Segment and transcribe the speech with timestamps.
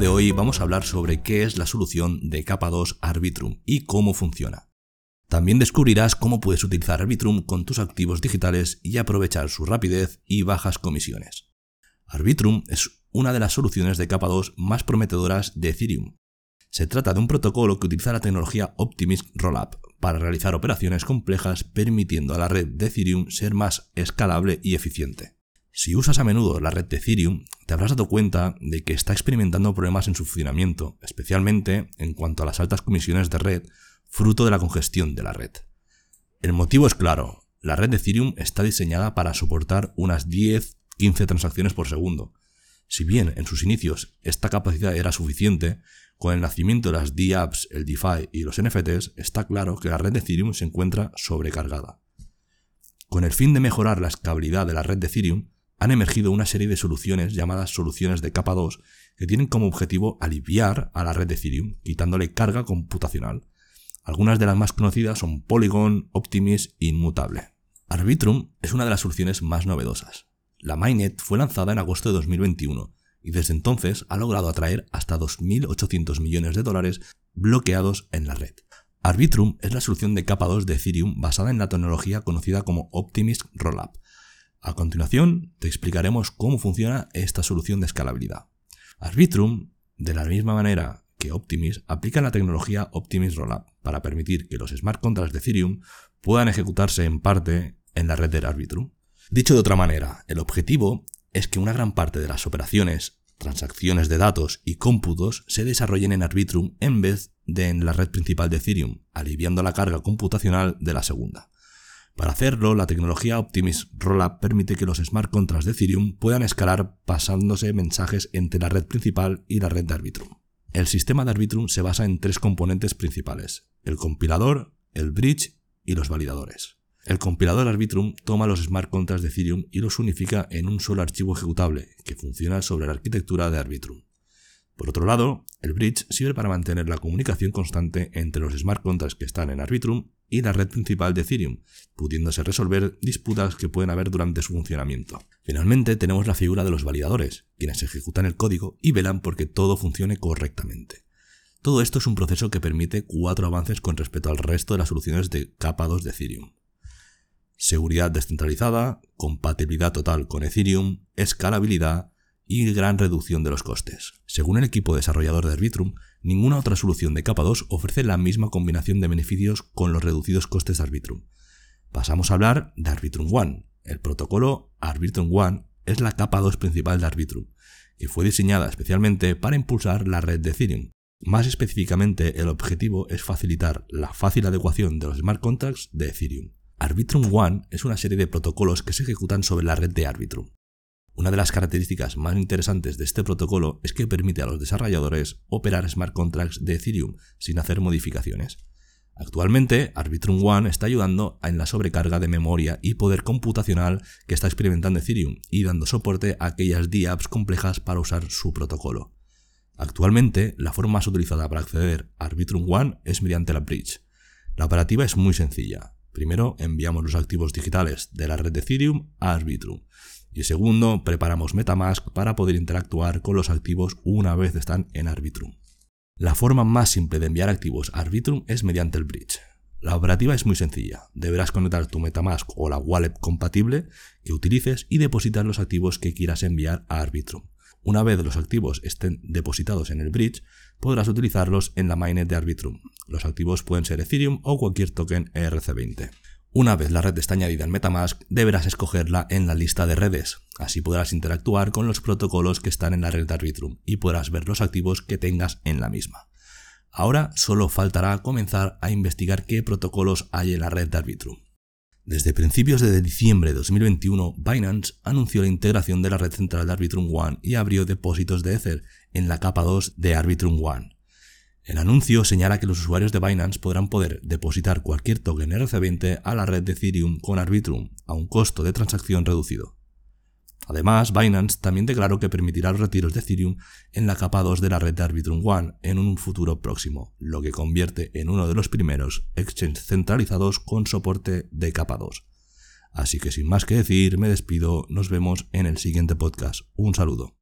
[0.00, 3.86] De hoy vamos a hablar sobre qué es la solución de capa 2 Arbitrum y
[3.86, 4.68] cómo funciona.
[5.28, 10.42] También descubrirás cómo puedes utilizar Arbitrum con tus activos digitales y aprovechar su rapidez y
[10.42, 11.50] bajas comisiones.
[12.06, 16.16] Arbitrum es una de las soluciones de capa 2 más prometedoras de Ethereum.
[16.68, 21.64] Se trata de un protocolo que utiliza la tecnología Optimism Rollup para realizar operaciones complejas
[21.64, 25.38] permitiendo a la red de Ethereum ser más escalable y eficiente.
[25.72, 29.12] Si usas a menudo la red de Ethereum, te habrás dado cuenta de que está
[29.12, 33.62] experimentando problemas en su funcionamiento, especialmente en cuanto a las altas comisiones de red,
[34.08, 35.50] fruto de la congestión de la red.
[36.42, 41.74] El motivo es claro, la red de Ethereum está diseñada para soportar unas 10-15 transacciones
[41.74, 42.32] por segundo.
[42.86, 45.80] Si bien en sus inicios esta capacidad era suficiente,
[46.18, 49.98] con el nacimiento de las DApps, el DeFi y los NFTs, está claro que la
[49.98, 52.00] red de Ethereum se encuentra sobrecargada.
[53.08, 55.48] Con el fin de mejorar la escalabilidad de la red de Ethereum,
[55.78, 58.80] han emergido una serie de soluciones llamadas soluciones de capa 2
[59.16, 63.46] que tienen como objetivo aliviar a la red de Ethereum, quitándole carga computacional.
[64.02, 67.54] Algunas de las más conocidas son Polygon, Optimis e Inmutable.
[67.88, 70.26] Arbitrum es una de las soluciones más novedosas.
[70.58, 75.18] La Mainnet fue lanzada en agosto de 2021 y desde entonces ha logrado atraer hasta
[75.18, 77.00] 2.800 millones de dólares
[77.34, 78.54] bloqueados en la red.
[79.02, 82.88] Arbitrum es la solución de capa 2 de Ethereum basada en la tecnología conocida como
[82.92, 83.96] Optimism Rollup.
[84.66, 88.48] A continuación, te explicaremos cómo funciona esta solución de escalabilidad.
[88.98, 94.56] Arbitrum, de la misma manera que Optimism, aplica la tecnología Optimism Rollup para permitir que
[94.56, 95.82] los smart contracts de Ethereum
[96.20, 98.90] puedan ejecutarse en parte en la red de Arbitrum.
[99.30, 104.08] Dicho de otra manera, el objetivo es que una gran parte de las operaciones, transacciones
[104.08, 108.50] de datos y cómputos se desarrollen en Arbitrum en vez de en la red principal
[108.50, 111.50] de Ethereum, aliviando la carga computacional de la segunda.
[112.16, 116.98] Para hacerlo, la tecnología Optimism Rollup permite que los smart contracts de Ethereum puedan escalar
[117.04, 120.28] pasándose mensajes entre la red principal y la red de Arbitrum.
[120.72, 125.94] El sistema de Arbitrum se basa en tres componentes principales, el compilador, el bridge y
[125.94, 126.78] los validadores.
[127.04, 131.02] El compilador Arbitrum toma los smart contracts de Ethereum y los unifica en un solo
[131.02, 134.02] archivo ejecutable que funciona sobre la arquitectura de Arbitrum.
[134.74, 139.14] Por otro lado, el bridge sirve para mantener la comunicación constante entre los smart contracts
[139.14, 141.62] que están en Arbitrum y la red principal de Ethereum,
[141.94, 145.20] pudiéndose resolver disputas que pueden haber durante su funcionamiento.
[145.42, 149.76] Finalmente tenemos la figura de los validadores, quienes ejecutan el código y velan porque todo
[149.76, 151.04] funcione correctamente.
[151.62, 154.88] Todo esto es un proceso que permite cuatro avances con respecto al resto de las
[154.88, 156.50] soluciones de capa 2 de Ethereum
[157.56, 162.12] seguridad descentralizada, compatibilidad total con Ethereum, escalabilidad
[162.46, 164.14] y gran reducción de los costes.
[164.26, 168.50] Según el equipo desarrollador de Arbitrum, ninguna otra solución de capa 2 ofrece la misma
[168.50, 171.24] combinación de beneficios con los reducidos costes de Arbitrum.
[171.90, 173.66] Pasamos a hablar de Arbitrum One.
[173.84, 177.46] El protocolo Arbitrum One es la capa 2 principal de Arbitrum,
[177.98, 180.90] que fue diseñada especialmente para impulsar la red de Ethereum.
[181.20, 186.52] Más específicamente, el objetivo es facilitar la fácil adecuación de los smart contracts de Ethereum.
[186.78, 190.50] Arbitrum One es una serie de protocolos que se ejecutan sobre la red de Arbitrum.
[191.16, 195.40] Una de las características más interesantes de este protocolo es que permite a los desarrolladores
[195.48, 198.58] operar smart contracts de Ethereum sin hacer modificaciones.
[199.14, 204.46] Actualmente, Arbitrum One está ayudando en la sobrecarga de memoria y poder computacional que está
[204.46, 209.14] experimentando Ethereum y dando soporte a aquellas DApps complejas para usar su protocolo.
[209.78, 214.02] Actualmente, la forma más utilizada para acceder a Arbitrum One es mediante la bridge.
[214.54, 215.95] La operativa es muy sencilla.
[216.16, 219.82] Primero, enviamos los activos digitales de la red de Ethereum a Arbitrum.
[220.32, 225.58] Y segundo, preparamos Metamask para poder interactuar con los activos una vez están en Arbitrum.
[226.16, 229.40] La forma más simple de enviar activos a Arbitrum es mediante el bridge.
[229.78, 231.02] La operativa es muy sencilla.
[231.12, 233.86] Deberás conectar tu Metamask o la wallet compatible
[234.24, 237.42] que utilices y depositar los activos que quieras enviar a Arbitrum.
[237.86, 240.42] Una vez los activos estén depositados en el bridge,
[240.80, 242.80] podrás utilizarlos en la mainnet de Arbitrum.
[243.06, 246.10] Los activos pueden ser Ethereum o cualquier token ERC20.
[246.50, 250.38] Una vez la red está añadida en Metamask, deberás escogerla en la lista de redes.
[250.58, 254.30] Así podrás interactuar con los protocolos que están en la red de Arbitrum y podrás
[254.30, 256.26] ver los activos que tengas en la misma.
[256.90, 261.45] Ahora solo faltará comenzar a investigar qué protocolos hay en la red de Arbitrum.
[262.06, 266.72] Desde principios de diciembre de 2021, Binance anunció la integración de la red central de
[266.72, 270.96] Arbitrum One y abrió depósitos de Ether en la capa 2 de Arbitrum One.
[271.64, 276.34] El anuncio señala que los usuarios de Binance podrán poder depositar cualquier token RC20 a
[276.36, 279.75] la red de Ethereum con Arbitrum a un costo de transacción reducido.
[280.68, 283.56] Además, Binance también declaró que permitirá los retiros de Ethereum
[283.92, 287.40] en la capa 2 de la red de Arbitrum One en un futuro próximo, lo
[287.40, 292.26] que convierte en uno de los primeros exchanges centralizados con soporte de capa 2.
[292.92, 296.62] Así que sin más que decir, me despido, nos vemos en el siguiente podcast.
[296.76, 297.34] Un saludo.